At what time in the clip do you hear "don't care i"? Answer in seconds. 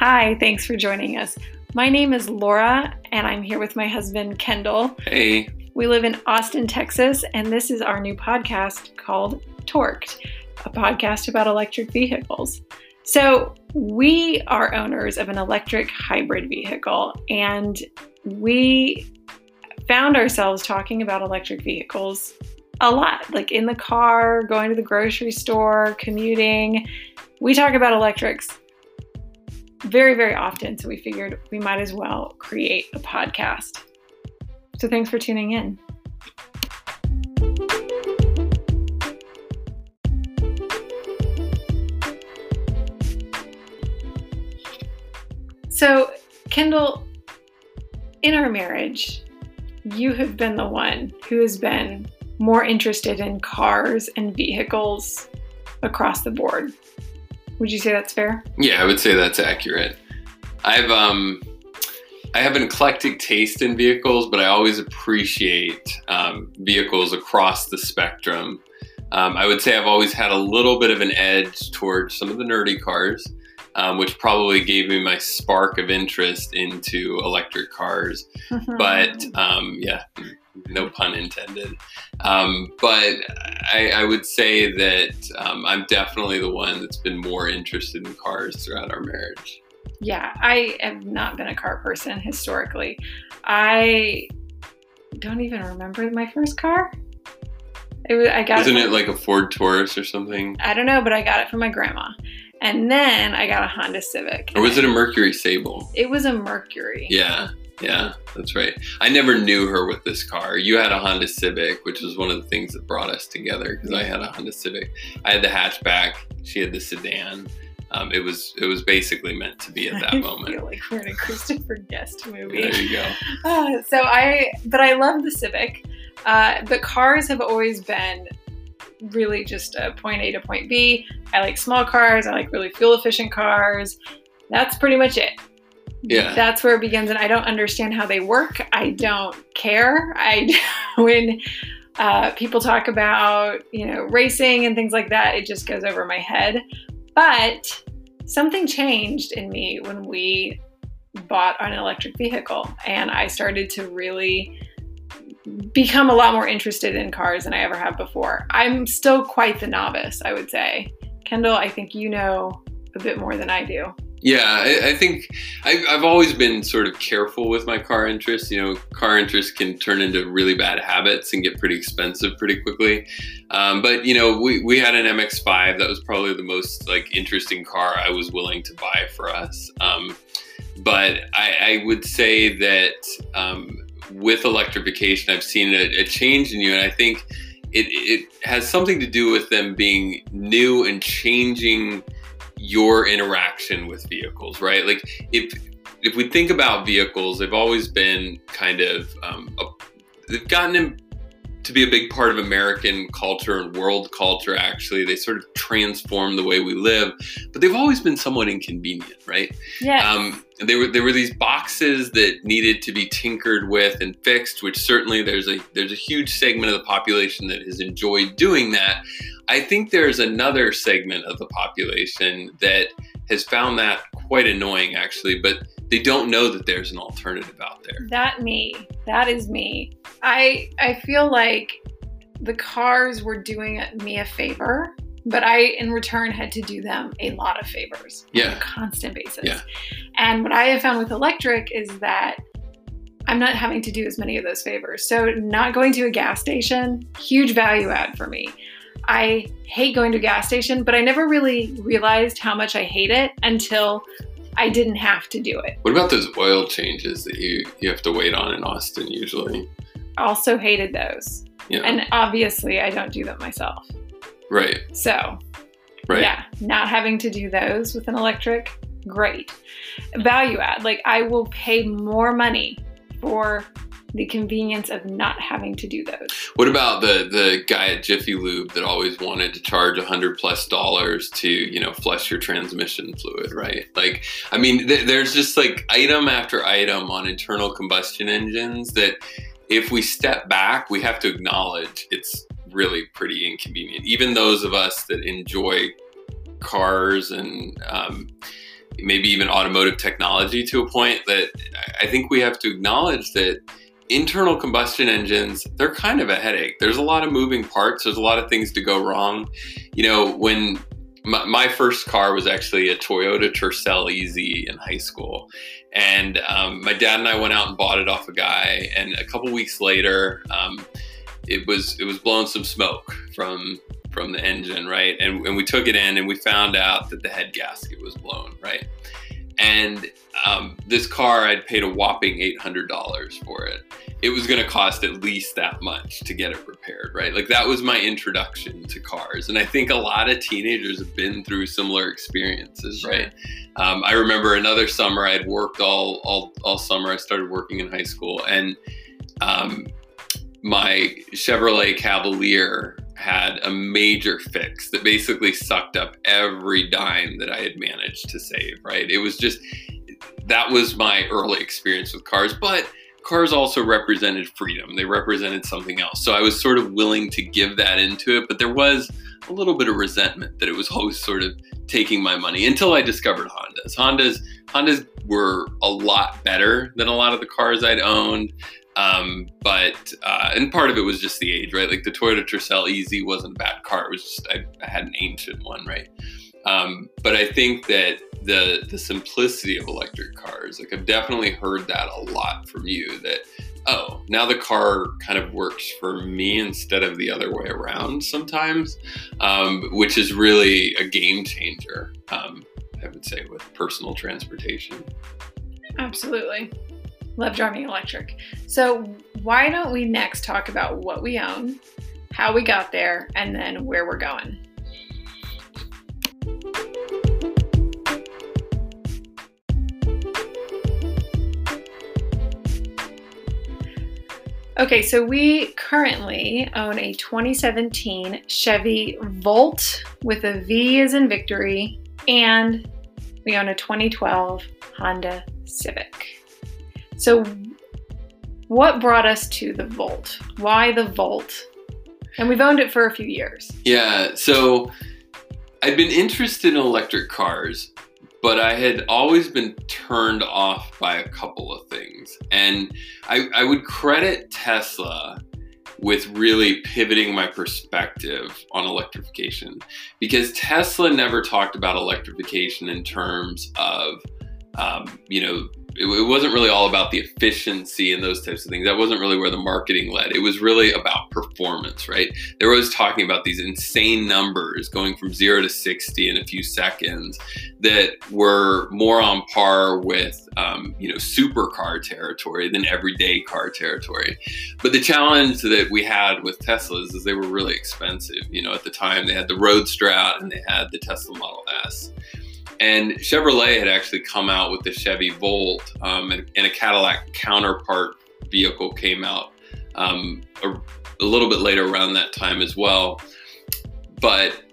138.90-140.48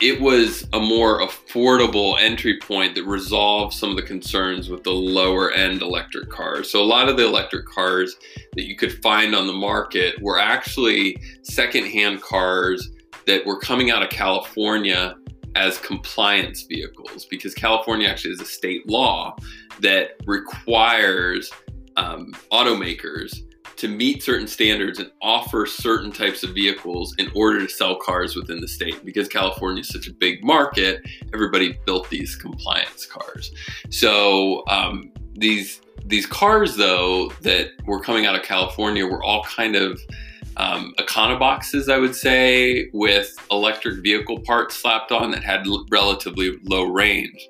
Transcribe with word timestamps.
it 0.00 0.20
was 0.20 0.66
a 0.72 0.80
more 0.80 1.20
affordable 1.20 2.18
entry 2.18 2.58
point 2.58 2.94
that 2.94 3.04
resolved 3.04 3.74
some 3.74 3.90
of 3.90 3.96
the 3.96 4.02
concerns 4.02 4.68
with 4.68 4.82
the 4.82 4.90
lower 4.90 5.50
end 5.52 5.82
electric 5.82 6.30
cars. 6.30 6.70
So, 6.70 6.82
a 6.82 6.84
lot 6.84 7.08
of 7.08 7.18
the 7.18 7.26
electric 7.26 7.66
cars 7.66 8.16
that 8.54 8.66
you 8.66 8.76
could 8.76 9.02
find 9.02 9.34
on 9.34 9.46
the 9.46 9.52
market 9.52 10.20
were 10.22 10.38
actually 10.38 11.18
secondhand 11.42 12.22
cars 12.22 12.90
that 13.26 13.44
were 13.44 13.58
coming 13.58 13.90
out 13.90 14.02
of 14.02 14.10
California 14.10 15.16
as 15.56 15.78
compliance 15.78 16.62
vehicles 16.62 17.24
because 17.24 17.54
California 17.54 18.06
actually 18.06 18.30
has 18.30 18.40
a 18.42 18.44
state 18.44 18.86
law 18.88 19.34
that 19.80 20.10
requires 20.26 21.50
um, 21.96 22.32
automakers 22.52 23.38
to 23.76 23.88
meet 23.88 24.22
certain 24.22 24.46
standards 24.46 24.98
and 24.98 25.10
offer 25.22 25.66
certain 25.66 26.12
types 26.12 26.42
of 26.42 26.50
vehicles 26.50 27.14
in 27.18 27.30
order 27.34 27.60
to 27.60 27.68
sell 27.68 27.96
cars 27.96 28.36
within 28.36 28.60
the 28.60 28.68
state. 28.68 29.02
Because 29.04 29.28
California 29.28 29.80
is 29.80 29.88
such 29.88 30.08
a 30.08 30.12
big 30.12 30.44
market, 30.44 31.02
everybody 31.32 31.78
built 31.86 32.08
these 32.10 32.36
compliance 32.36 33.06
cars. 33.06 33.50
So 33.90 34.62
um, 34.68 35.10
these 35.34 35.80
these 36.04 36.26
cars, 36.26 36.76
though, 36.76 37.32
that 37.40 37.70
were 37.86 38.00
coming 38.00 38.26
out 38.26 38.36
of 38.36 38.42
California 38.42 39.04
were 39.04 39.24
all 39.24 39.42
kind 39.42 39.74
of 39.74 40.00
um, 40.56 40.94
Econoboxes, 40.98 41.92
I 41.92 41.98
would 41.98 42.14
say, 42.14 42.88
with 42.92 43.34
electric 43.50 44.02
vehicle 44.02 44.40
parts 44.40 44.76
slapped 44.76 45.12
on 45.12 45.30
that 45.32 45.44
had 45.44 45.66
l- 45.66 45.84
relatively 45.90 46.58
low 46.64 46.84
range. 46.84 47.48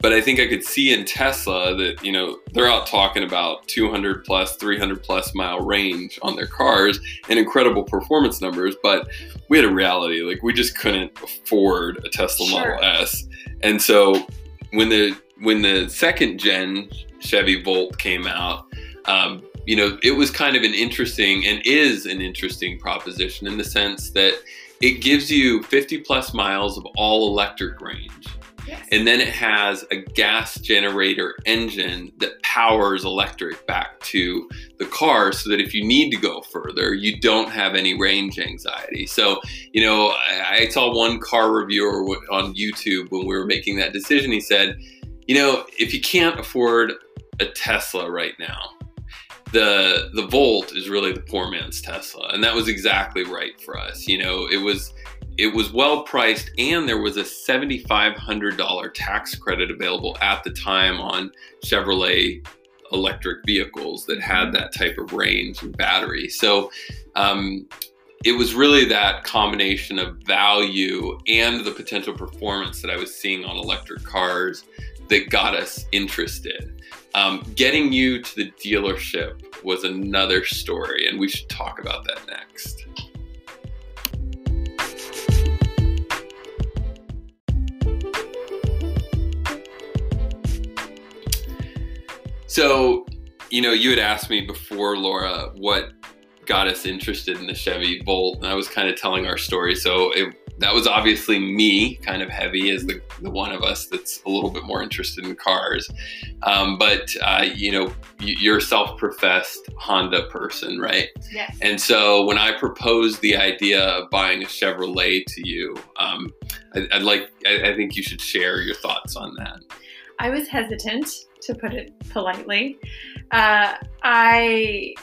But 0.00 0.12
I 0.12 0.20
think 0.20 0.38
I 0.38 0.46
could 0.46 0.62
see 0.62 0.92
in 0.92 1.04
Tesla 1.04 1.74
that, 1.76 2.04
you 2.04 2.12
know, 2.12 2.38
they're 2.52 2.70
out 2.70 2.86
talking 2.86 3.24
about 3.24 3.66
200 3.66 4.24
plus, 4.24 4.56
300 4.56 5.02
plus 5.02 5.34
mile 5.34 5.60
range 5.60 6.18
on 6.22 6.36
their 6.36 6.46
cars 6.46 7.00
and 7.28 7.38
incredible 7.38 7.82
performance 7.82 8.40
numbers. 8.40 8.76
But 8.80 9.08
we 9.48 9.58
had 9.58 9.64
a 9.64 9.72
reality, 9.72 10.22
like 10.22 10.42
we 10.42 10.52
just 10.52 10.78
couldn't 10.78 11.12
afford 11.20 12.04
a 12.04 12.08
Tesla 12.10 12.46
sure. 12.46 12.74
Model 12.76 12.84
S. 12.84 13.26
And 13.62 13.82
so 13.82 14.26
when 14.72 14.88
the 14.88 15.16
when 15.40 15.62
the 15.62 15.88
second 15.88 16.38
gen 16.38 16.90
Chevy 17.20 17.62
Volt 17.62 17.98
came 17.98 18.26
out, 18.26 18.66
um, 19.06 19.42
you 19.68 19.76
know, 19.76 19.98
it 20.02 20.12
was 20.12 20.30
kind 20.30 20.56
of 20.56 20.62
an 20.62 20.72
interesting 20.72 21.44
and 21.44 21.60
is 21.66 22.06
an 22.06 22.22
interesting 22.22 22.78
proposition 22.78 23.46
in 23.46 23.58
the 23.58 23.64
sense 23.64 24.08
that 24.12 24.32
it 24.80 25.02
gives 25.02 25.30
you 25.30 25.62
50 25.64 25.98
plus 25.98 26.32
miles 26.32 26.78
of 26.78 26.86
all 26.96 27.28
electric 27.28 27.78
range. 27.82 28.28
Yes. 28.66 28.88
And 28.92 29.06
then 29.06 29.20
it 29.20 29.28
has 29.28 29.84
a 29.90 29.96
gas 29.96 30.58
generator 30.58 31.34
engine 31.44 32.12
that 32.16 32.42
powers 32.42 33.04
electric 33.04 33.66
back 33.66 34.00
to 34.04 34.48
the 34.78 34.86
car 34.86 35.32
so 35.32 35.50
that 35.50 35.60
if 35.60 35.74
you 35.74 35.84
need 35.84 36.12
to 36.12 36.16
go 36.16 36.40
further, 36.40 36.94
you 36.94 37.20
don't 37.20 37.50
have 37.50 37.74
any 37.74 37.92
range 37.92 38.38
anxiety. 38.38 39.04
So, 39.04 39.38
you 39.74 39.82
know, 39.82 40.14
I, 40.30 40.60
I 40.62 40.68
saw 40.68 40.96
one 40.96 41.20
car 41.20 41.52
reviewer 41.52 42.04
on 42.30 42.54
YouTube 42.54 43.10
when 43.10 43.26
we 43.26 43.36
were 43.36 43.44
making 43.44 43.76
that 43.76 43.92
decision. 43.92 44.32
He 44.32 44.40
said, 44.40 44.78
you 45.26 45.34
know, 45.34 45.66
if 45.78 45.92
you 45.92 46.00
can't 46.00 46.40
afford 46.40 46.94
a 47.38 47.44
Tesla 47.44 48.10
right 48.10 48.32
now, 48.38 48.77
the 49.52 50.10
the 50.14 50.26
Volt 50.26 50.72
is 50.74 50.88
really 50.88 51.12
the 51.12 51.20
poor 51.20 51.50
man's 51.50 51.80
Tesla, 51.80 52.30
and 52.32 52.42
that 52.44 52.54
was 52.54 52.68
exactly 52.68 53.24
right 53.24 53.60
for 53.60 53.78
us. 53.78 54.06
You 54.06 54.18
know, 54.18 54.46
it 54.50 54.58
was 54.58 54.92
it 55.36 55.54
was 55.54 55.72
well 55.72 56.02
priced, 56.02 56.50
and 56.58 56.88
there 56.88 57.00
was 57.00 57.16
a 57.16 57.24
seventy 57.24 57.78
five 57.78 58.16
hundred 58.16 58.56
dollar 58.56 58.88
tax 58.88 59.34
credit 59.34 59.70
available 59.70 60.16
at 60.20 60.44
the 60.44 60.50
time 60.50 61.00
on 61.00 61.32
Chevrolet 61.64 62.46
electric 62.92 63.44
vehicles 63.44 64.06
that 64.06 64.20
had 64.20 64.52
that 64.52 64.74
type 64.74 64.96
of 64.98 65.12
range 65.12 65.62
and 65.62 65.76
battery. 65.76 66.28
So. 66.28 66.70
Um, 67.16 67.66
it 68.24 68.32
was 68.32 68.52
really 68.52 68.84
that 68.84 69.22
combination 69.22 69.96
of 69.96 70.16
value 70.26 71.16
and 71.28 71.64
the 71.64 71.70
potential 71.70 72.12
performance 72.12 72.82
that 72.82 72.90
I 72.90 72.96
was 72.96 73.14
seeing 73.14 73.44
on 73.44 73.56
electric 73.56 74.02
cars 74.02 74.64
that 75.08 75.30
got 75.30 75.54
us 75.54 75.86
interested. 75.92 76.77
Um, 77.14 77.42
getting 77.56 77.92
you 77.92 78.22
to 78.22 78.36
the 78.36 78.50
dealership 78.52 79.62
was 79.64 79.84
another 79.84 80.44
story, 80.44 81.08
and 81.08 81.18
we 81.18 81.28
should 81.28 81.48
talk 81.48 81.80
about 81.80 82.04
that 82.04 82.20
next. 82.26 82.86
So, 92.46 93.06
you 93.50 93.62
know, 93.62 93.72
you 93.72 93.90
had 93.90 93.98
asked 93.98 94.30
me 94.30 94.40
before, 94.40 94.96
Laura, 94.96 95.52
what 95.56 95.90
got 96.44 96.66
us 96.66 96.86
interested 96.86 97.36
in 97.36 97.46
the 97.46 97.54
Chevy 97.54 98.02
Volt, 98.04 98.38
and 98.38 98.46
I 98.46 98.54
was 98.54 98.68
kind 98.68 98.88
of 98.88 98.96
telling 98.96 99.26
our 99.26 99.38
story. 99.38 99.74
So 99.74 100.10
it, 100.12 100.34
that 100.58 100.74
was 100.74 100.86
obviously 100.86 101.38
me, 101.38 101.96
kind 101.96 102.22
of 102.22 102.28
heavy 102.28 102.70
as 102.70 102.84
the, 102.84 103.00
the 103.22 103.30
one 103.30 103.52
of 103.52 103.62
us 103.62 103.86
that's 103.86 104.22
a 104.24 104.28
little 104.28 104.50
bit 104.50 104.64
more 104.64 104.82
interested 104.82 105.24
in 105.24 105.36
cars. 105.36 105.88
Um, 106.42 106.78
but 106.78 107.14
uh, 107.22 107.46
you 107.54 107.72
know, 107.72 107.92
you're 108.20 108.58
a 108.58 108.62
self-professed 108.62 109.68
Honda 109.78 110.26
person, 110.26 110.78
right? 110.78 111.08
Yes. 111.32 111.56
And 111.62 111.80
so 111.80 112.24
when 112.26 112.38
I 112.38 112.58
proposed 112.58 113.20
the 113.20 113.36
idea 113.36 113.82
of 113.82 114.10
buying 114.10 114.42
a 114.42 114.46
Chevrolet 114.46 115.24
to 115.26 115.48
you, 115.48 115.76
um, 115.96 116.32
I, 116.74 116.88
would 116.94 117.02
like, 117.02 117.30
I, 117.46 117.70
I 117.70 117.76
think 117.76 117.96
you 117.96 118.02
should 118.02 118.20
share 118.20 118.60
your 118.60 118.74
thoughts 118.74 119.16
on 119.16 119.34
that. 119.36 119.60
I 120.18 120.30
was 120.30 120.48
hesitant, 120.48 121.08
to 121.42 121.54
put 121.54 121.72
it 121.72 121.92
politely. 122.10 122.78
Uh, 123.30 123.74
I 124.02 124.94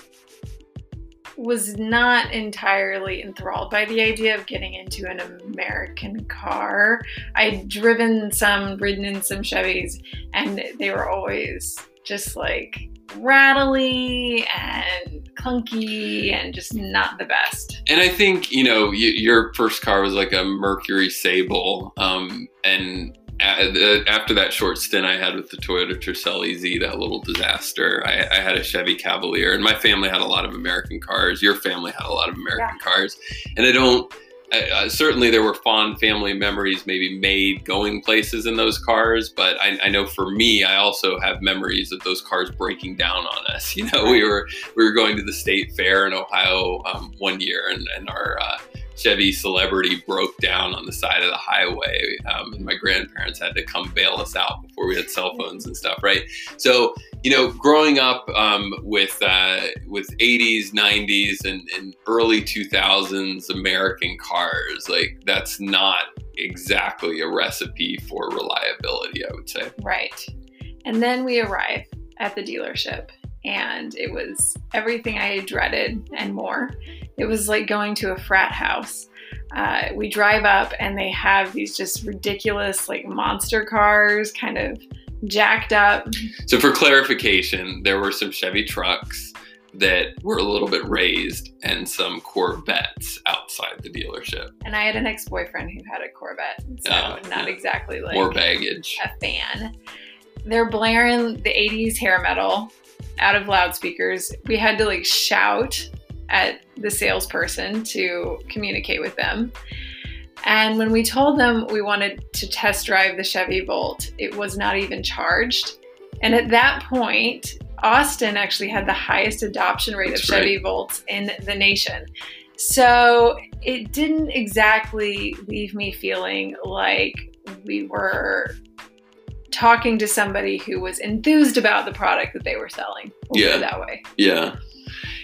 was 1.37 1.77
not 1.77 2.31
entirely 2.31 3.21
enthralled 3.21 3.69
by 3.69 3.85
the 3.85 4.01
idea 4.01 4.35
of 4.35 4.45
getting 4.45 4.73
into 4.73 5.07
an 5.09 5.19
American 5.19 6.25
car. 6.25 7.01
I'd 7.35 7.67
driven 7.67 8.31
some, 8.31 8.77
ridden 8.77 9.05
in 9.05 9.21
some 9.21 9.39
Chevys, 9.39 10.01
and 10.33 10.63
they 10.79 10.91
were 10.91 11.09
always 11.09 11.77
just 12.03 12.35
like 12.35 12.89
rattly 13.17 14.45
and 14.55 15.29
clunky 15.35 16.33
and 16.33 16.53
just 16.53 16.73
not 16.73 17.17
the 17.19 17.25
best. 17.25 17.81
And 17.87 18.01
I 18.01 18.09
think, 18.09 18.51
you 18.51 18.63
know, 18.63 18.91
your 18.91 19.53
first 19.53 19.81
car 19.81 20.01
was 20.01 20.13
like 20.13 20.33
a 20.33 20.43
Mercury 20.43 21.09
Sable. 21.09 21.93
Um, 21.97 22.47
and 22.63 23.17
after 23.39 24.33
that 24.33 24.53
short 24.53 24.77
stint 24.77 25.05
I 25.05 25.17
had 25.17 25.35
with 25.35 25.49
the 25.49 25.57
Toyota 25.57 25.95
Tercel 25.95 26.49
EZ, 26.49 26.79
that 26.81 26.99
little 26.99 27.19
disaster, 27.21 28.03
I, 28.05 28.27
I, 28.31 28.39
had 28.39 28.55
a 28.55 28.63
Chevy 28.63 28.95
Cavalier, 28.95 29.53
and 29.53 29.63
my 29.63 29.75
family 29.75 30.09
had 30.09 30.21
a 30.21 30.25
lot 30.25 30.45
of 30.45 30.53
American 30.53 30.99
cars. 30.99 31.41
Your 31.41 31.55
family 31.55 31.91
had 31.91 32.05
a 32.07 32.13
lot 32.13 32.29
of 32.29 32.35
American 32.35 32.77
yeah. 32.79 32.91
cars, 32.91 33.17
and 33.57 33.65
I 33.65 33.71
don't. 33.71 34.13
Uh, 34.51 34.87
certainly, 34.87 35.31
there 35.31 35.43
were 35.43 35.55
fond 35.55 35.99
family 35.99 36.31
memories, 36.31 36.85
maybe 36.85 37.17
made 37.17 37.65
going 37.65 38.01
places 38.01 38.45
in 38.45 38.55
those 38.55 38.77
cars. 38.77 39.27
But 39.27 39.59
I, 39.59 39.77
I, 39.83 39.89
know 39.89 40.05
for 40.05 40.29
me, 40.29 40.63
I 40.63 40.77
also 40.77 41.19
have 41.19 41.41
memories 41.41 41.91
of 41.91 41.99
those 42.03 42.21
cars 42.21 42.51
breaking 42.51 42.95
down 42.95 43.25
on 43.25 43.45
us. 43.47 43.75
You 43.75 43.89
know, 43.91 44.09
we 44.09 44.23
were 44.23 44.47
we 44.77 44.85
were 44.85 44.93
going 44.93 45.17
to 45.17 45.23
the 45.23 45.33
state 45.33 45.73
fair 45.73 46.07
in 46.07 46.13
Ohio 46.13 46.83
um, 46.85 47.13
one 47.17 47.41
year, 47.41 47.69
and, 47.69 47.85
and 47.97 48.07
our 48.07 48.37
uh, 48.39 48.57
Chevy 48.95 49.31
Celebrity 49.31 50.03
broke 50.07 50.37
down 50.37 50.73
on 50.73 50.85
the 50.85 50.91
side 50.91 51.21
of 51.21 51.29
the 51.29 51.37
highway, 51.37 52.17
um, 52.25 52.53
and 52.53 52.65
my 52.65 52.75
grandparents 52.75 53.39
had 53.39 53.55
to 53.55 53.63
come 53.63 53.91
bail 53.93 54.15
us 54.15 54.35
out 54.35 54.61
before 54.61 54.87
we 54.87 54.95
had 54.95 55.09
cell 55.09 55.35
phones 55.37 55.65
and 55.65 55.75
stuff, 55.75 56.01
right? 56.03 56.23
So, 56.57 56.95
you 57.23 57.31
know, 57.31 57.51
growing 57.51 57.99
up 57.99 58.27
um, 58.29 58.73
with 58.83 59.17
uh, 59.21 59.61
with 59.87 60.07
80s, 60.17 60.71
90s, 60.71 61.45
and, 61.45 61.67
and 61.77 61.95
early 62.07 62.41
2000s 62.41 63.49
American 63.49 64.17
cars, 64.17 64.87
like 64.89 65.21
that's 65.25 65.59
not 65.59 66.05
exactly 66.37 67.21
a 67.21 67.27
recipe 67.27 67.97
for 68.07 68.29
reliability, 68.29 69.25
I 69.25 69.33
would 69.33 69.49
say. 69.49 69.71
Right. 69.81 70.25
And 70.85 71.01
then 71.01 71.25
we 71.25 71.41
arrive 71.41 71.85
at 72.17 72.35
the 72.35 72.43
dealership, 72.43 73.09
and 73.45 73.95
it 73.95 74.11
was 74.11 74.57
everything 74.73 75.17
I 75.17 75.39
dreaded 75.39 76.09
and 76.17 76.33
more. 76.33 76.71
It 77.17 77.25
was 77.25 77.47
like 77.47 77.67
going 77.67 77.95
to 77.95 78.11
a 78.11 78.17
frat 78.17 78.51
house. 78.51 79.07
Uh, 79.55 79.89
we 79.93 80.09
drive 80.09 80.43
up 80.43 80.73
and 80.79 80.97
they 80.97 81.11
have 81.11 81.53
these 81.53 81.77
just 81.77 82.03
ridiculous, 82.03 82.89
like 82.89 83.05
monster 83.05 83.63
cars, 83.63 84.31
kind 84.31 84.57
of 84.57 84.81
jacked 85.25 85.73
up. 85.73 86.07
So, 86.47 86.59
for 86.59 86.71
clarification, 86.71 87.81
there 87.83 87.99
were 87.99 88.11
some 88.11 88.31
Chevy 88.31 88.65
trucks 88.65 89.33
that 89.73 90.23
were 90.23 90.37
a 90.37 90.43
little 90.43 90.67
bit 90.67 90.87
raised 90.87 91.51
and 91.63 91.87
some 91.87 92.21
Corvettes 92.21 93.19
outside 93.25 93.81
the 93.81 93.89
dealership. 93.89 94.49
And 94.63 94.75
I 94.75 94.83
had 94.83 94.95
an 94.95 95.05
ex 95.05 95.25
boyfriend 95.25 95.71
who 95.71 95.81
had 95.89 96.01
a 96.01 96.09
Corvette, 96.09 96.63
so 96.85 96.91
uh, 96.91 97.19
not 97.29 97.47
yeah. 97.47 97.53
exactly 97.53 98.01
like 98.01 98.15
more 98.15 98.31
baggage. 98.31 98.97
A 99.03 99.19
fan. 99.19 99.75
They're 100.45 100.69
blaring 100.69 101.41
the 101.41 101.49
80s 101.49 101.97
hair 101.97 102.21
metal 102.21 102.71
out 103.19 103.35
of 103.35 103.47
loudspeakers. 103.47 104.31
We 104.45 104.57
had 104.57 104.77
to 104.79 104.85
like 104.85 105.05
shout 105.05 105.89
at 106.29 106.61
the 106.77 106.91
salesperson 106.91 107.83
to 107.83 108.39
communicate 108.49 109.01
with 109.01 109.15
them. 109.15 109.51
And 110.43 110.77
when 110.77 110.91
we 110.91 111.03
told 111.03 111.39
them 111.39 111.65
we 111.71 111.81
wanted 111.81 112.31
to 112.33 112.47
test 112.49 112.85
drive 112.85 113.17
the 113.17 113.23
Chevy 113.23 113.61
Volt, 113.61 114.11
it 114.17 114.35
was 114.35 114.57
not 114.57 114.77
even 114.77 115.01
charged. 115.01 115.77
And 116.21 116.35
at 116.35 116.49
that 116.49 116.83
point, 116.83 117.57
Austin 117.79 118.37
actually 118.37 118.69
had 118.69 118.87
the 118.87 118.93
highest 118.93 119.43
adoption 119.43 119.95
rate 119.95 120.11
That's 120.11 120.21
of 120.21 120.27
Chevy 120.27 120.55
right. 120.55 120.63
Volts 120.63 121.03
in 121.07 121.31
the 121.43 121.55
nation. 121.55 122.05
So 122.57 123.37
it 123.61 123.91
didn't 123.91 124.29
exactly 124.29 125.35
leave 125.47 125.73
me 125.73 125.91
feeling 125.91 126.55
like 126.63 127.37
we 127.65 127.87
were 127.87 128.55
talking 129.55 129.97
to 129.99 130.07
somebody 130.07 130.57
who 130.57 130.79
was 130.79 130.99
enthused 130.99 131.57
about 131.57 131.85
the 131.85 131.93
product 131.93 132.33
that 132.33 132.43
they 132.43 132.57
were 132.57 132.69
selling. 132.69 133.11
We'll 133.29 133.43
yeah. 133.43 133.57
that 133.57 133.79
way. 133.79 134.03
Yeah. 134.17 134.57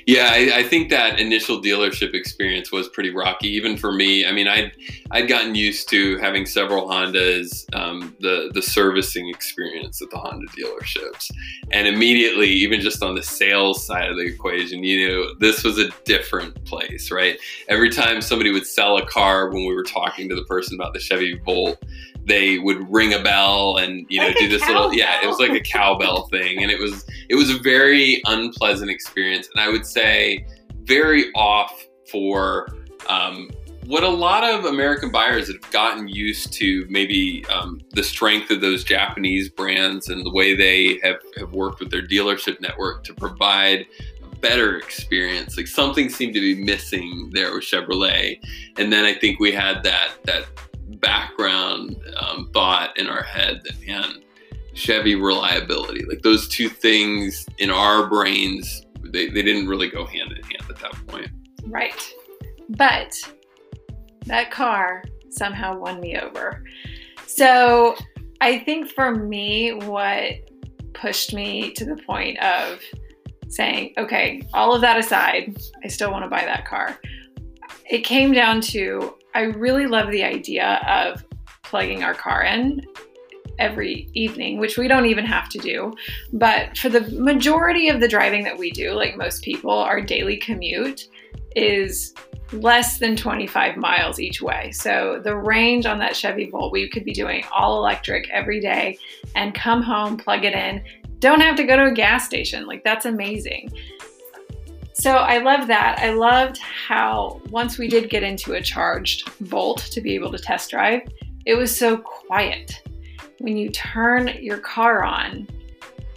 Yeah, 0.07 0.29
I, 0.31 0.59
I, 0.59 0.63
think 0.63 0.89
that 0.89 1.19
initial 1.19 1.61
dealership 1.61 2.15
experience 2.15 2.71
was 2.71 2.89
pretty 2.89 3.11
rocky, 3.11 3.49
even 3.49 3.77
for 3.77 3.91
me. 3.91 4.25
I 4.25 4.31
mean, 4.31 4.47
I'd 4.47 4.71
I'd 5.11 5.27
gotten 5.27 5.53
used 5.53 5.89
to 5.89 6.17
having 6.17 6.47
several 6.47 6.87
Hondas, 6.87 7.65
um, 7.75 8.15
the 8.19 8.49
the 8.53 8.63
servicing 8.63 9.29
experience 9.29 10.01
at 10.01 10.09
the 10.09 10.17
Honda 10.17 10.47
dealerships, 10.47 11.31
and 11.71 11.87
immediately, 11.87 12.49
even 12.49 12.81
just 12.81 13.03
on 13.03 13.13
the 13.13 13.21
sales 13.21 13.85
side 13.85 14.09
of 14.09 14.17
the 14.17 14.23
equation, 14.23 14.83
you 14.83 15.07
know, 15.07 15.35
this 15.39 15.63
was 15.63 15.77
a 15.77 15.89
different 16.03 16.65
place, 16.65 17.11
right? 17.11 17.37
Every 17.67 17.89
time 17.89 18.21
somebody 18.21 18.51
would 18.51 18.65
sell 18.65 18.97
a 18.97 19.05
car, 19.05 19.49
when 19.49 19.67
we 19.67 19.75
were 19.75 19.83
talking 19.83 20.27
to 20.29 20.35
the 20.35 20.45
person 20.45 20.73
about 20.73 20.93
the 20.93 20.99
Chevy 20.99 21.39
Volt, 21.45 21.83
they 22.25 22.59
would 22.59 22.89
ring 22.91 23.13
a 23.13 23.21
bell 23.21 23.77
and 23.77 24.05
you 24.09 24.19
know 24.19 24.27
like 24.27 24.37
do 24.37 24.47
this 24.47 24.65
little 24.67 24.93
yeah 24.93 25.21
it 25.23 25.27
was 25.27 25.39
like 25.39 25.51
a 25.51 25.59
cowbell 25.59 26.27
thing. 26.27 26.61
And 26.61 26.71
it 26.71 26.79
was 26.79 27.05
it 27.29 27.35
was 27.35 27.49
a 27.49 27.57
very 27.59 28.21
unpleasant 28.25 28.91
experience. 28.91 29.49
And 29.53 29.61
i 29.61 29.69
would 29.69 29.85
say 29.85 30.45
very 30.83 31.31
off 31.33 31.87
for 32.09 32.67
um, 33.07 33.49
what 33.85 34.03
a 34.03 34.09
lot 34.09 34.43
of 34.43 34.65
american 34.65 35.11
buyers 35.11 35.47
have 35.47 35.71
gotten 35.71 36.07
used 36.07 36.53
to 36.53 36.85
maybe 36.89 37.43
um, 37.47 37.81
the 37.91 38.03
strength 38.03 38.51
of 38.51 38.61
those 38.61 38.83
japanese 38.83 39.49
brands 39.49 40.09
and 40.09 40.25
the 40.25 40.31
way 40.31 40.55
they 40.55 40.99
have, 41.03 41.19
have 41.37 41.53
worked 41.53 41.79
with 41.79 41.89
their 41.89 42.05
dealership 42.05 42.59
network 42.61 43.03
to 43.03 43.13
provide 43.13 43.85
a 44.23 44.35
better 44.37 44.77
experience. 44.77 45.57
Like 45.57 45.67
something 45.67 46.09
seemed 46.09 46.33
to 46.35 46.41
be 46.41 46.63
missing 46.63 47.31
there 47.33 47.53
with 47.53 47.63
chevrolet. 47.63 48.39
And 48.77 48.93
then 48.93 49.05
i 49.05 49.13
think 49.13 49.39
we 49.39 49.51
had 49.51 49.83
that 49.83 50.11
that 50.25 50.45
background 51.01 51.95
um, 52.17 52.49
thought 52.53 52.97
in 52.97 53.07
our 53.07 53.23
head 53.23 53.61
that 53.63 53.87
man 53.87 54.21
chevy 54.73 55.15
reliability 55.15 56.05
like 56.05 56.21
those 56.21 56.47
two 56.47 56.69
things 56.69 57.45
in 57.57 57.69
our 57.69 58.07
brains 58.07 58.85
they, 59.03 59.29
they 59.29 59.41
didn't 59.41 59.67
really 59.67 59.89
go 59.89 60.05
hand 60.05 60.31
in 60.31 60.43
hand 60.43 60.63
at 60.69 60.77
that 60.77 60.93
point. 61.07 61.29
Right. 61.65 62.13
But 62.69 63.13
that 64.25 64.51
car 64.51 65.03
somehow 65.29 65.77
won 65.77 65.99
me 65.99 66.17
over. 66.17 66.63
So 67.25 67.95
i 68.41 68.57
think 68.59 68.89
for 68.89 69.13
me 69.15 69.71
what 69.71 70.33
pushed 70.93 71.33
me 71.33 71.71
to 71.73 71.85
the 71.85 71.95
point 71.95 72.37
of 72.39 72.81
saying 73.47 73.93
okay 73.97 74.41
all 74.53 74.73
of 74.73 74.81
that 74.81 74.97
aside 74.97 75.55
i 75.83 75.87
still 75.87 76.11
want 76.11 76.23
to 76.23 76.29
buy 76.29 76.43
that 76.43 76.65
car. 76.65 76.99
It 77.89 77.99
came 77.99 78.31
down 78.33 78.61
to 78.61 79.15
I 79.33 79.41
really 79.41 79.87
love 79.87 80.11
the 80.11 80.23
idea 80.23 80.81
of 80.87 81.25
plugging 81.63 82.03
our 82.03 82.13
car 82.13 82.43
in 82.43 82.85
every 83.59 84.09
evening, 84.13 84.59
which 84.59 84.77
we 84.77 84.87
don't 84.87 85.05
even 85.05 85.25
have 85.25 85.47
to 85.49 85.57
do. 85.59 85.93
But 86.33 86.77
for 86.77 86.89
the 86.89 87.01
majority 87.11 87.89
of 87.89 87.99
the 87.99 88.07
driving 88.07 88.43
that 88.43 88.57
we 88.57 88.71
do, 88.71 88.93
like 88.93 89.15
most 89.15 89.43
people, 89.43 89.71
our 89.71 90.01
daily 90.01 90.37
commute 90.37 91.07
is 91.55 92.13
less 92.53 92.97
than 92.97 93.15
25 93.15 93.77
miles 93.77 94.19
each 94.19 94.41
way. 94.41 94.71
So 94.71 95.21
the 95.23 95.35
range 95.35 95.85
on 95.85 95.99
that 95.99 96.15
Chevy 96.15 96.49
Volt, 96.49 96.71
we 96.71 96.89
could 96.89 97.05
be 97.05 97.13
doing 97.13 97.43
all 97.55 97.77
electric 97.77 98.29
every 98.29 98.59
day 98.59 98.97
and 99.35 99.53
come 99.53 99.81
home, 99.81 100.17
plug 100.17 100.43
it 100.43 100.53
in. 100.53 100.83
Don't 101.19 101.39
have 101.39 101.55
to 101.55 101.63
go 101.63 101.77
to 101.77 101.85
a 101.85 101.93
gas 101.93 102.25
station. 102.25 102.65
Like 102.65 102.83
that's 102.83 103.05
amazing. 103.05 103.71
So 105.01 105.13
I 105.13 105.39
love 105.39 105.65
that. 105.65 105.97
I 105.97 106.11
loved 106.11 106.59
how 106.59 107.41
once 107.49 107.79
we 107.79 107.87
did 107.87 108.07
get 108.11 108.21
into 108.21 108.53
a 108.53 108.61
charged 108.61 109.27
Volt 109.39 109.79
to 109.79 109.99
be 109.99 110.13
able 110.13 110.31
to 110.31 110.37
test 110.37 110.69
drive, 110.69 111.01
it 111.47 111.55
was 111.55 111.75
so 111.75 111.97
quiet. 111.97 112.83
When 113.39 113.57
you 113.57 113.71
turn 113.71 114.27
your 114.39 114.59
car 114.59 115.03
on, 115.03 115.47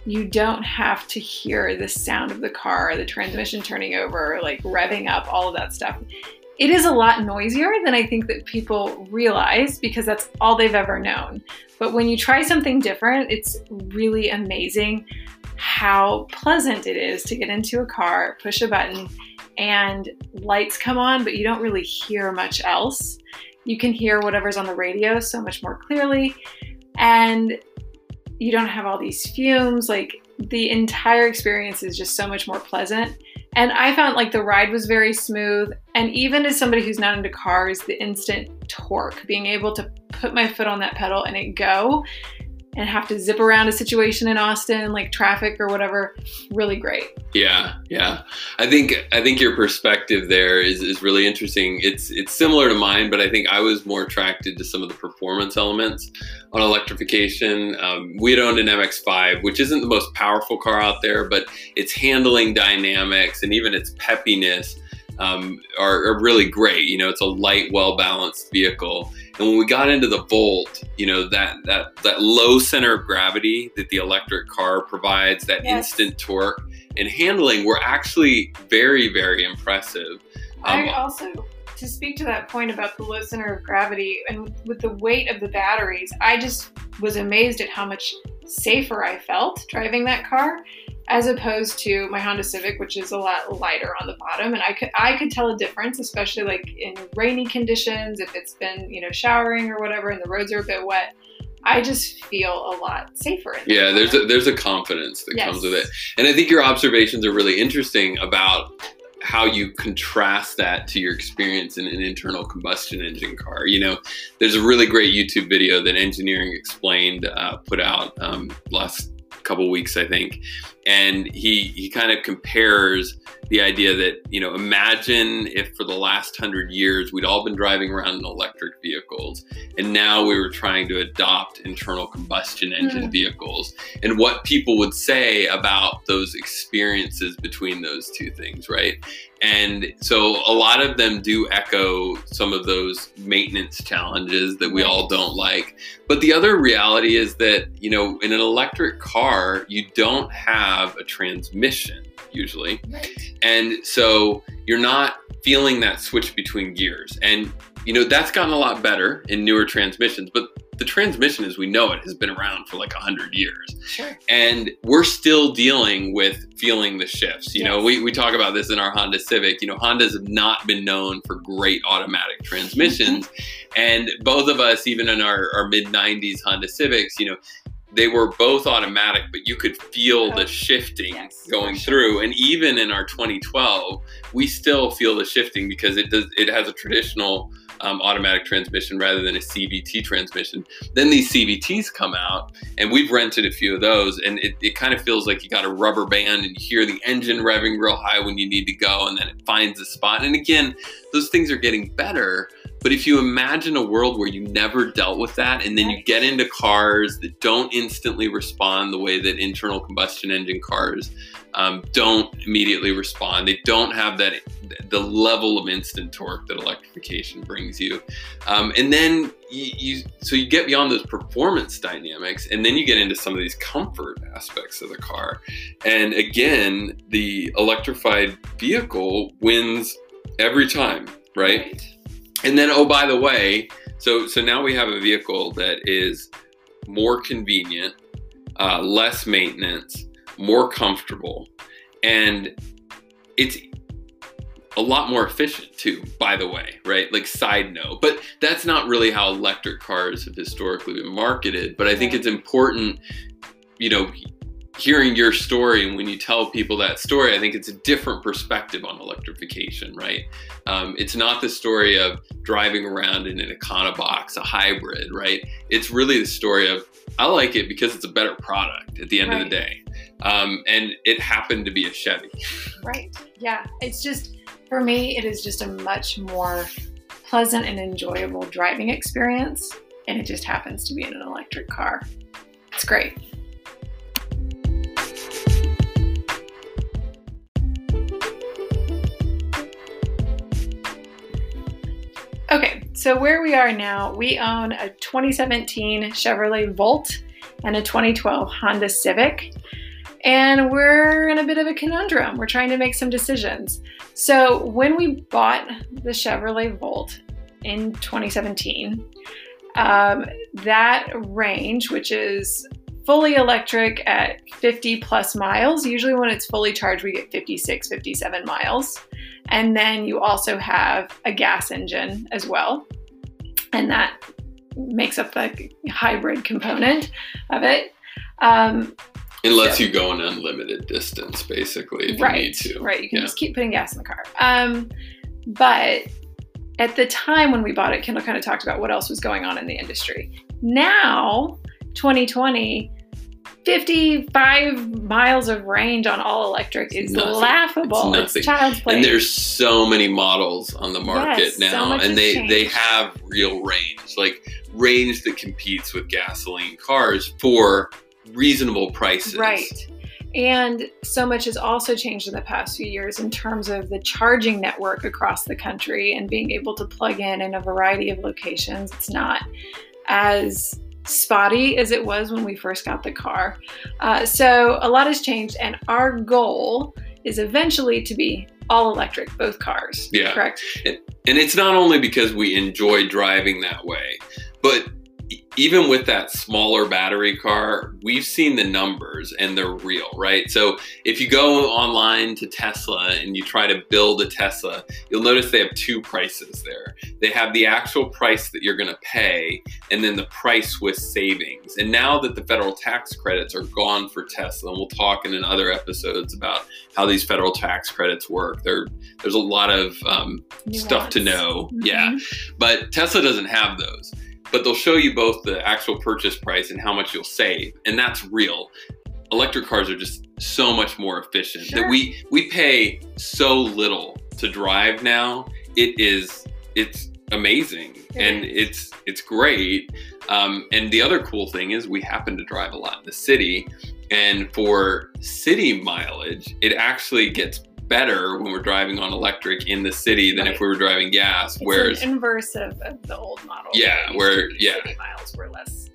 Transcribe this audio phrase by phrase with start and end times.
[0.05, 4.61] you don't have to hear the sound of the car, the transmission turning over, like
[4.61, 5.97] revving up, all of that stuff.
[6.59, 10.75] It is a lot noisier than I think that people realize because that's all they've
[10.75, 11.41] ever known.
[11.79, 15.07] But when you try something different, it's really amazing
[15.57, 19.07] how pleasant it is to get into a car, push a button,
[19.57, 23.17] and lights come on, but you don't really hear much else.
[23.63, 26.35] You can hear whatever's on the radio so much more clearly,
[26.97, 27.57] and
[28.39, 29.89] you don't have all these fumes.
[29.89, 33.17] Like the entire experience is just so much more pleasant.
[33.55, 35.71] And I found like the ride was very smooth.
[35.95, 40.33] And even as somebody who's not into cars, the instant torque, being able to put
[40.33, 42.03] my foot on that pedal and it go
[42.75, 46.15] and have to zip around a situation in Austin, like traffic or whatever,
[46.51, 47.17] really great.
[47.33, 48.23] Yeah, yeah.
[48.59, 51.79] I think I think your perspective there is, is really interesting.
[51.81, 54.89] It's it's similar to mine, but I think I was more attracted to some of
[54.89, 56.11] the performance elements
[56.53, 57.75] on electrification.
[57.79, 61.45] Um, we had owned an MX-5, which isn't the most powerful car out there, but
[61.75, 64.77] its handling dynamics and even its peppiness
[65.19, 66.85] um, are, are really great.
[66.85, 70.83] You know, it's a light, well balanced vehicle and when we got into the Volt,
[70.97, 75.63] you know, that that that low center of gravity that the electric car provides, that
[75.63, 75.77] yes.
[75.77, 76.61] instant torque
[76.97, 80.19] and handling were actually very, very impressive.
[80.63, 84.53] Um, I also to speak to that point about the low center of gravity and
[84.65, 88.13] with the weight of the batteries, I just was amazed at how much
[88.45, 90.59] safer I felt driving that car
[91.07, 94.53] as opposed to my Honda Civic, which is a lot lighter on the bottom.
[94.53, 98.53] And I could I could tell a difference, especially like in rainy conditions, if it's
[98.53, 101.15] been you know showering or whatever, and the roads are a bit wet.
[101.67, 103.57] I just feel a lot safer.
[103.65, 105.49] yeah, there's a, there's a confidence that yes.
[105.49, 105.87] comes with it,
[106.17, 108.71] and I think your observations are really interesting about
[109.25, 113.65] how you contrast that to your experience in an internal combustion engine car.
[113.65, 113.97] You know,
[114.39, 119.69] there's a really great YouTube video that Engineering Explained uh, put out um, last couple
[119.71, 120.41] weeks, I think,
[120.85, 123.17] and he he kind of compares
[123.49, 127.55] the idea that you know imagine if for the last hundred years we'd all been
[127.55, 129.45] driving around in electric vehicles
[129.77, 133.11] and now we were trying to adopt internal combustion engine mm.
[133.11, 139.03] vehicles and what people would say about those experiences between those two things right?
[139.41, 144.81] And so a lot of them do echo some of those maintenance challenges that we
[144.81, 145.77] all don't like.
[146.07, 150.74] But the other reality is that you know in an electric car you don't have
[150.99, 152.81] a transmission usually.
[152.89, 153.09] Right.
[153.41, 157.17] And so you're not feeling that switch between gears.
[157.21, 157.51] And
[157.85, 161.67] you know, that's gotten a lot better in newer transmissions, but the transmission as we
[161.67, 163.75] know it has been around for like 100 years.
[163.85, 164.17] Sure.
[164.27, 167.53] And we're still dealing with feeling the shifts.
[167.55, 167.69] You yes.
[167.69, 169.61] know, we, we talk about this in our Honda Civic.
[169.61, 172.55] You know, Hondas have not been known for great automatic mm-hmm.
[172.55, 173.29] transmissions.
[173.77, 177.37] and both of us, even in our, our mid 90s Honda Civics, you know,
[177.95, 181.93] they were both automatic, but you could feel the oh, shifting yes, going sure.
[181.93, 182.23] through.
[182.23, 184.01] And even in our 2012,
[184.33, 186.25] we still feel the shifting because it does.
[186.37, 190.65] It has a traditional um, automatic transmission rather than a CVT transmission.
[190.93, 194.75] Then these CVTs come out, and we've rented a few of those, and it, it
[194.75, 197.79] kind of feels like you got a rubber band, and you hear the engine revving
[197.79, 200.23] real high when you need to go, and then it finds a spot.
[200.23, 200.75] And again,
[201.13, 202.49] those things are getting better
[202.85, 206.03] but if you imagine a world where you never dealt with that and then you
[206.03, 211.09] get into cars that don't instantly respond the way that internal combustion engine cars
[211.55, 214.33] um, don't immediately respond, they don't have that
[214.91, 218.03] the level of instant torque that electrification brings you.
[218.45, 222.85] Um, and then you, you, so you get beyond those performance dynamics and then you
[222.85, 225.41] get into some of these comfort aspects of the car.
[225.85, 229.97] And again, the electrified vehicle wins
[230.37, 231.61] every time, right?
[231.61, 231.94] right.
[232.43, 236.29] And then, oh, by the way, so so now we have a vehicle that is
[236.87, 237.95] more convenient,
[238.59, 240.05] uh, less maintenance,
[240.37, 241.47] more comfortable,
[242.03, 242.53] and
[243.37, 243.57] it's
[244.77, 247.11] a lot more efficient too, by the way, right?
[247.11, 248.01] Like side note.
[248.01, 251.77] But that's not really how electric cars have historically been marketed.
[251.77, 252.99] But I think it's important,
[253.77, 254.11] you know,
[254.77, 258.23] hearing your story and when you tell people that story, I think it's a different
[258.23, 260.25] perspective on electrification, right?
[260.67, 265.45] Um, it's not the story of driving around in an Econobox, a hybrid, right?
[265.69, 266.85] It's really the story of
[267.17, 269.41] I like it because it's a better product at the end right.
[269.41, 269.83] of the day.
[270.21, 272.29] Um, and it happened to be a Chevy.
[272.83, 273.15] Right.
[273.37, 273.65] Yeah.
[273.81, 274.35] It's just,
[274.67, 276.65] for me, it is just a much more
[277.29, 279.71] pleasant and enjoyable driving experience.
[280.07, 282.01] And it just happens to be in an electric car.
[282.73, 283.17] It's great.
[292.51, 297.23] Okay, so where we are now, we own a 2017 Chevrolet Volt
[297.63, 299.55] and a 2012 Honda Civic.
[300.23, 302.37] And we're in a bit of a conundrum.
[302.37, 303.81] We're trying to make some decisions.
[304.13, 307.19] So, when we bought the Chevrolet Volt
[307.63, 309.03] in 2017,
[309.75, 312.67] um, that range, which is
[313.07, 318.45] fully electric at 50 plus miles, usually when it's fully charged, we get 56, 57
[318.45, 318.99] miles.
[319.49, 322.85] And then you also have a gas engine as well.
[323.73, 324.21] And that
[324.75, 327.11] makes up the hybrid component
[327.51, 327.93] of it.
[328.41, 328.95] Um,
[329.43, 332.79] lets so, you go an unlimited distance, basically, if right, you need to.
[332.79, 333.01] Right.
[333.01, 333.25] You can yeah.
[333.25, 334.23] just keep putting gas in the car.
[334.39, 334.89] Um,
[335.47, 336.07] but
[336.79, 339.19] at the time when we bought it, Kendall kind of talked about what else was
[339.19, 340.43] going on in the industry.
[340.61, 341.59] Now,
[341.93, 342.91] 2020,
[343.65, 348.13] 55 miles of range on all electric is laughable.
[348.13, 348.95] It's, it's, child's play.
[348.95, 352.53] And there's so many models on the market yes, now, so and they changed.
[352.53, 357.89] they have real range, like range that competes with gasoline cars for
[358.33, 359.35] reasonable prices.
[359.35, 359.87] Right.
[360.35, 363.99] And so much has also changed in the past few years in terms of the
[363.99, 368.19] charging network across the country and being able to plug in in a variety of
[368.19, 368.91] locations.
[368.91, 369.41] It's not
[370.07, 373.57] as spotty as it was when we first got the car.
[373.99, 379.35] Uh, so a lot has changed, and our goal is eventually to be all electric,
[379.37, 380.09] both cars.
[380.11, 380.33] Yeah.
[380.33, 380.61] Correct.
[380.85, 384.17] And, and it's not only because we enjoy driving that way,
[384.61, 384.87] but
[385.57, 390.49] even with that smaller battery car, we've seen the numbers and they're real, right?
[390.49, 395.23] So if you go online to Tesla and you try to build a Tesla, you'll
[395.23, 396.95] notice they have two prices there.
[397.21, 400.97] They have the actual price that you're going to pay and then the price with
[400.97, 401.77] savings.
[401.77, 405.43] And now that the federal tax credits are gone for Tesla, and we'll talk in
[405.43, 406.65] other episodes about
[406.95, 408.63] how these federal tax credits work.
[408.63, 408.87] There,
[409.21, 411.69] there's a lot of um, stuff to know.
[411.73, 411.85] Mm-hmm.
[411.85, 412.17] Yeah.
[412.57, 414.13] But Tesla doesn't have those
[414.55, 417.99] but they'll show you both the actual purchase price and how much you'll save, and
[417.99, 418.71] that's real.
[419.33, 421.81] Electric cars are just so much more efficient sure.
[421.81, 425.45] that we we pay so little to drive now.
[425.75, 429.91] It is it's amazing and it's it's great.
[430.29, 433.11] Um, and the other cool thing is we happen to drive a lot in the
[433.11, 433.67] city,
[434.09, 439.91] and for city mileage, it actually gets better when we're driving on electric in the
[439.91, 440.53] city than right.
[440.53, 441.55] if we were driving gas.
[441.55, 443.71] It's whereas inverse of, of, the old model.
[443.73, 445.89] Yeah, where yeah, miles were less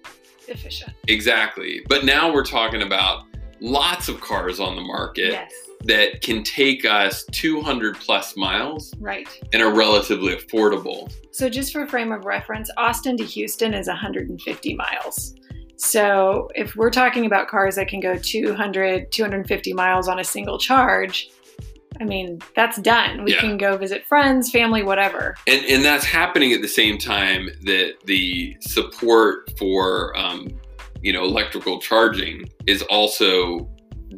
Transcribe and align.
efficient. 0.49 0.93
Exactly, 1.09 1.83
but 1.89 2.05
now 2.05 2.33
we're 2.33 2.45
talking 2.45 2.83
about 2.83 3.25
lots 3.61 4.09
of 4.09 4.21
cars 4.21 4.61
on 4.61 4.77
the 4.77 4.83
market. 4.83 5.33
Yes. 5.33 5.53
That 5.85 6.21
can 6.21 6.43
take 6.43 6.85
us 6.85 7.25
200 7.33 7.97
plus 7.97 8.37
miles, 8.37 8.93
right, 9.01 9.27
and 9.55 9.63
are 9.63 9.75
relatively 9.75 10.37
affordable. 10.37 11.11
So, 11.31 11.49
just 11.49 11.73
for 11.73 11.87
frame 11.87 12.13
of 12.13 12.27
reference, 12.27 12.71
Austin 12.77 13.17
to 13.17 13.25
Houston 13.25 13.73
is 13.73 13.87
150 13.87 14.75
miles. 14.75 15.35
So, 15.77 16.51
if 16.55 16.77
we're 16.77 16.91
talking 16.91 17.25
about 17.25 17.49
cars 17.49 17.77
that 17.77 17.89
can 17.89 17.99
go 18.01 18.15
200, 18.15 19.11
250 19.11 19.73
miles 19.73 20.07
on 20.07 20.19
a 20.19 20.25
single 20.25 20.59
charge, 20.59 21.31
I 22.01 22.05
mean, 22.05 22.41
that's 22.57 22.81
done. 22.81 23.25
We 23.25 23.35
yeah. 23.35 23.41
can 23.41 23.59
go 23.59 23.77
visit 23.77 24.07
friends, 24.07 24.51
family, 24.51 24.83
whatever. 24.83 25.37
And 25.47 25.65
and 25.67 25.85
that's 25.85 26.05
happening 26.05 26.53
at 26.53 26.63
the 26.63 26.69
same 26.69 26.97
time 26.99 27.51
that 27.65 27.95
the 28.07 28.57
support 28.61 29.53
for 29.59 30.17
um, 30.17 30.49
you 31.03 31.13
know 31.13 31.25
electrical 31.25 31.79
charging 31.79 32.49
is 32.67 32.83
also 32.83 33.69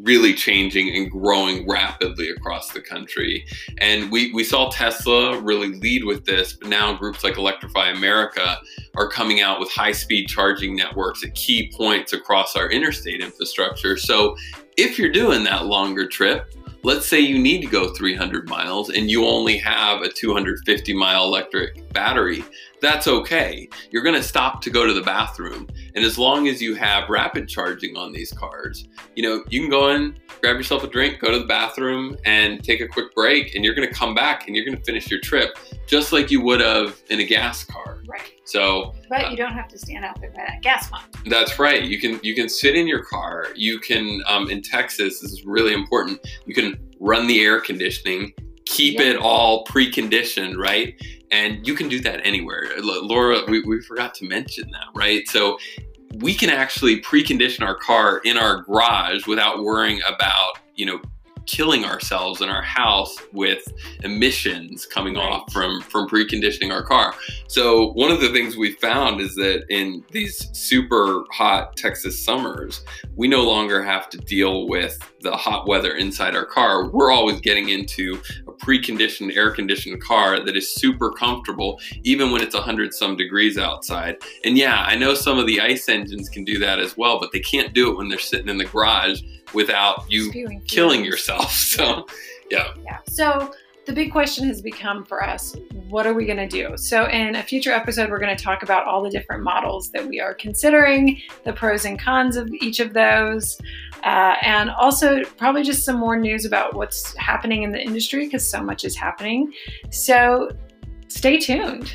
really 0.01 0.33
changing 0.33 0.95
and 0.97 1.11
growing 1.11 1.69
rapidly 1.69 2.31
across 2.31 2.71
the 2.73 2.81
country. 2.81 3.45
And 3.79 4.11
we, 4.11 4.33
we 4.33 4.43
saw 4.43 4.71
Tesla 4.71 5.39
really 5.41 5.75
lead 5.81 6.05
with 6.05 6.25
this, 6.25 6.55
but 6.55 6.69
now 6.69 6.95
groups 6.95 7.23
like 7.23 7.37
Electrify 7.37 7.91
America 7.91 8.59
are 8.97 9.09
coming 9.09 9.43
out 9.43 9.61
with 9.61 9.71
high 9.71 9.93
speed 9.93 10.29
charging 10.29 10.75
networks 10.75 11.23
at 11.25 11.35
key 11.35 11.71
points 11.77 12.13
across 12.13 12.57
our 12.57 12.71
interstate 12.71 13.21
infrastructure. 13.21 13.97
So 13.97 14.37
if 14.77 14.99
you're 14.99 15.13
doing 15.13 15.45
that 15.45 15.67
longer 15.67 16.09
trip, 16.09 16.53
let's 16.85 17.07
say 17.07 17.21
you 17.21 17.39
need 17.39 17.61
to 17.61 17.67
go 17.67 17.93
300 17.95 18.49
miles 18.49 18.91
and 18.91 19.11
you 19.11 19.27
only 19.27 19.57
have 19.59 20.03
a 20.03 20.09
250 20.09 20.95
mile 20.95 21.25
electric 21.25 21.93
battery, 21.93 22.45
that's 22.81 23.07
okay. 23.07 23.69
You're 23.91 24.03
going 24.03 24.17
to 24.17 24.23
stop 24.23 24.61
to 24.63 24.71
go 24.71 24.87
to 24.87 24.93
the 24.93 25.03
bathroom. 25.03 25.69
And 25.95 26.05
as 26.05 26.19
long 26.19 26.49
as 26.49 26.61
you 26.61 26.75
have 26.75 27.09
rapid 27.09 27.49
charging 27.49 27.97
on 27.97 28.13
these 28.13 28.33
cars, 28.33 28.89
you 29.15 29.23
know, 29.23 29.45
you 29.49 29.61
can 29.61 29.71
go 29.71 29.91
in, 29.91 30.19
grab 30.41 30.57
yourself 30.57 30.83
a 30.83 30.89
drink, 30.89 31.21
go 31.21 31.31
to 31.31 31.39
the 31.39 31.47
bathroom 31.47 32.17
and 32.25 32.63
take 32.65 32.81
a 32.81 32.89
quick 32.89 33.15
break 33.15 33.55
and 33.55 33.65
you're 33.65 33.75
going 33.75 33.89
to 33.89 33.95
come 33.95 34.15
back 34.15 34.49
and 34.49 34.57
you're 34.57 34.65
going 34.65 34.77
to 34.77 34.85
finish 34.85 35.09
your 35.11 35.21
trip 35.21 35.57
just 35.87 36.13
like 36.13 36.31
you 36.31 36.41
would 36.41 36.61
have 36.61 37.01
in 37.11 37.21
a 37.21 37.25
gas 37.25 37.63
car. 37.63 38.03
Right. 38.09 38.33
So, 38.53 38.95
but 39.09 39.25
uh, 39.25 39.29
you 39.31 39.37
don't 39.37 39.55
have 39.55 39.67
to 39.69 39.79
stand 39.79 40.05
out 40.05 40.21
there 40.21 40.31
by 40.31 40.45
that 40.47 40.61
gas 40.61 40.91
pump. 40.91 41.05
That's 41.27 41.59
right. 41.59 41.83
You 41.83 41.99
can 41.99 42.21
you 42.23 42.35
can 42.35 42.51
sit 42.51 42.77
in 42.77 42.87
your 42.87 43.03
car. 43.03 43.47
You 43.57 43.81
can 43.81 44.23
um, 44.29 44.51
in 44.51 44.61
Texas. 44.61 45.21
This 45.21 45.33
is 45.33 45.45
really 45.47 45.73
important. 45.73 46.21
You 46.45 46.55
can 46.55 46.79
run 47.01 47.27
the 47.27 47.41
air 47.41 47.63
conditioning, 47.63 48.33
keep 48.67 49.01
yeah. 49.01 49.07
it 49.07 49.17
all 49.17 49.65
preconditioned, 49.65 50.57
right? 50.57 50.95
And 51.31 51.67
you 51.67 51.75
can 51.75 51.89
do 51.89 51.99
that 52.01 52.21
anywhere. 52.27 52.69
Laura, 52.79 53.41
we, 53.49 53.63
we 53.63 53.81
forgot 53.81 54.15
to 54.17 54.29
mention 54.29 54.71
that, 54.71 54.87
right? 54.95 55.27
So 55.29 55.59
we 56.17 56.35
can 56.35 56.51
actually 56.51 57.01
precondition 57.01 57.67
our 57.67 57.75
car 57.75 58.21
in 58.25 58.37
our 58.37 58.63
garage 58.65 59.27
without 59.27 59.63
worrying 59.63 60.03
about 60.07 60.59
you 60.75 60.85
know 60.85 61.01
killing 61.47 61.85
ourselves 61.85 62.41
in 62.41 62.49
our 62.49 62.63
house 62.63 63.17
with 63.33 63.63
emissions 64.05 64.87
coming 64.87 65.15
right. 65.15 65.25
off 65.25 65.53
from 65.53 65.81
from 65.83 66.09
preconditioning 66.09 66.73
our 66.73 66.83
car. 66.83 67.15
So 67.47 67.93
one 67.93 68.11
of 68.11 68.21
the 68.21 68.31
things 68.31 68.57
we 68.57 68.73
found 68.73 69.21
is 69.21 69.35
that 69.37 69.65
in 69.69 70.05
these 70.11 70.49
super 70.53 71.25
hot 71.31 71.77
Texas 71.77 72.23
summers, 72.23 72.85
we 73.17 73.29
no 73.29 73.43
longer 73.43 73.83
have 73.83 74.09
to 74.11 74.19
deal 74.19 74.69
with 74.69 74.99
the 75.21 75.37
hot 75.37 75.69
weather 75.69 75.95
inside 75.95 76.35
our 76.35 76.47
car. 76.47 76.89
We're 76.91 77.13
always 77.13 77.41
getting 77.41 77.69
into 77.69 78.21
a 78.49 78.53
preconditioned, 78.53 79.37
air 79.37 79.51
conditioned 79.51 80.03
car 80.03 80.45
that 80.45 80.57
is 80.57 80.75
super 80.75 81.11
comfortable, 81.13 81.81
even 82.03 82.33
when 82.33 82.43
it's 82.43 82.55
100 82.55 82.93
some 82.93 83.17
degrees 83.17 83.59
outside. 83.59 84.17
And 84.45 84.57
yeah, 84.57 84.85
I 84.87 84.97
know 84.97 85.15
some 85.15 85.39
of 85.39 85.47
the 85.47 85.61
ICE 85.61 85.89
engines 85.89 86.29
can 86.29 86.45
do 86.45 86.59
that 86.59 86.79
as 86.79 86.97
well, 86.97 87.21
but 87.21 87.33
they 87.33 87.41
can't 87.41 87.73
do 87.73 87.91
it 87.91 87.97
when 87.97 88.09
they're 88.09 88.19
sitting 88.19 88.49
in 88.49 88.59
the 88.59 88.65
garage 88.65 89.23
without 89.55 90.05
you 90.11 90.31
Spewing 90.31 90.63
killing 90.67 91.05
yourself. 91.05 91.53
So, 91.73 92.07
yeah. 92.51 92.75
Yeah. 92.85 92.99
So 93.07 93.55
the 93.87 93.93
big 93.93 94.13
question 94.13 94.47
has 94.47 94.61
become 94.61 95.05
for 95.05 95.25
us 95.25 95.57
what 95.93 96.07
are 96.07 96.15
we 96.15 96.25
going 96.25 96.39
to 96.39 96.49
do? 96.49 96.75
So, 96.79 97.07
in 97.07 97.37
a 97.37 97.43
future 97.43 97.71
episode, 97.71 98.11
we're 98.11 98.19
going 98.19 98.35
to 98.35 98.43
talk 98.43 98.63
about 98.63 98.87
all 98.87 99.03
the 99.03 99.11
different 99.11 99.43
models 99.43 99.91
that 99.91 100.07
we 100.07 100.21
are 100.21 100.33
considering, 100.33 101.21
the 101.45 101.53
pros 101.53 101.85
and 101.85 101.99
cons 101.99 102.37
of 102.37 102.49
each 102.61 102.81
of 102.81 102.95
those, 102.95 103.61
uh, 104.03 104.37
and 104.41 104.71
also 104.71 105.23
probably 105.37 105.63
just 105.63 105.85
some 105.85 105.97
more 105.97 106.17
news 106.17 106.47
about 106.47 106.75
what's 106.75 107.15
happening 107.19 107.63
in 107.63 107.73
the 107.73 107.81
industry 107.81 108.25
because 108.25 108.47
so 108.47 108.63
much 108.63 108.85
is 108.85 108.97
happening. 108.97 109.53
So, 109.91 110.51
stay 111.09 111.39
tuned. 111.39 111.95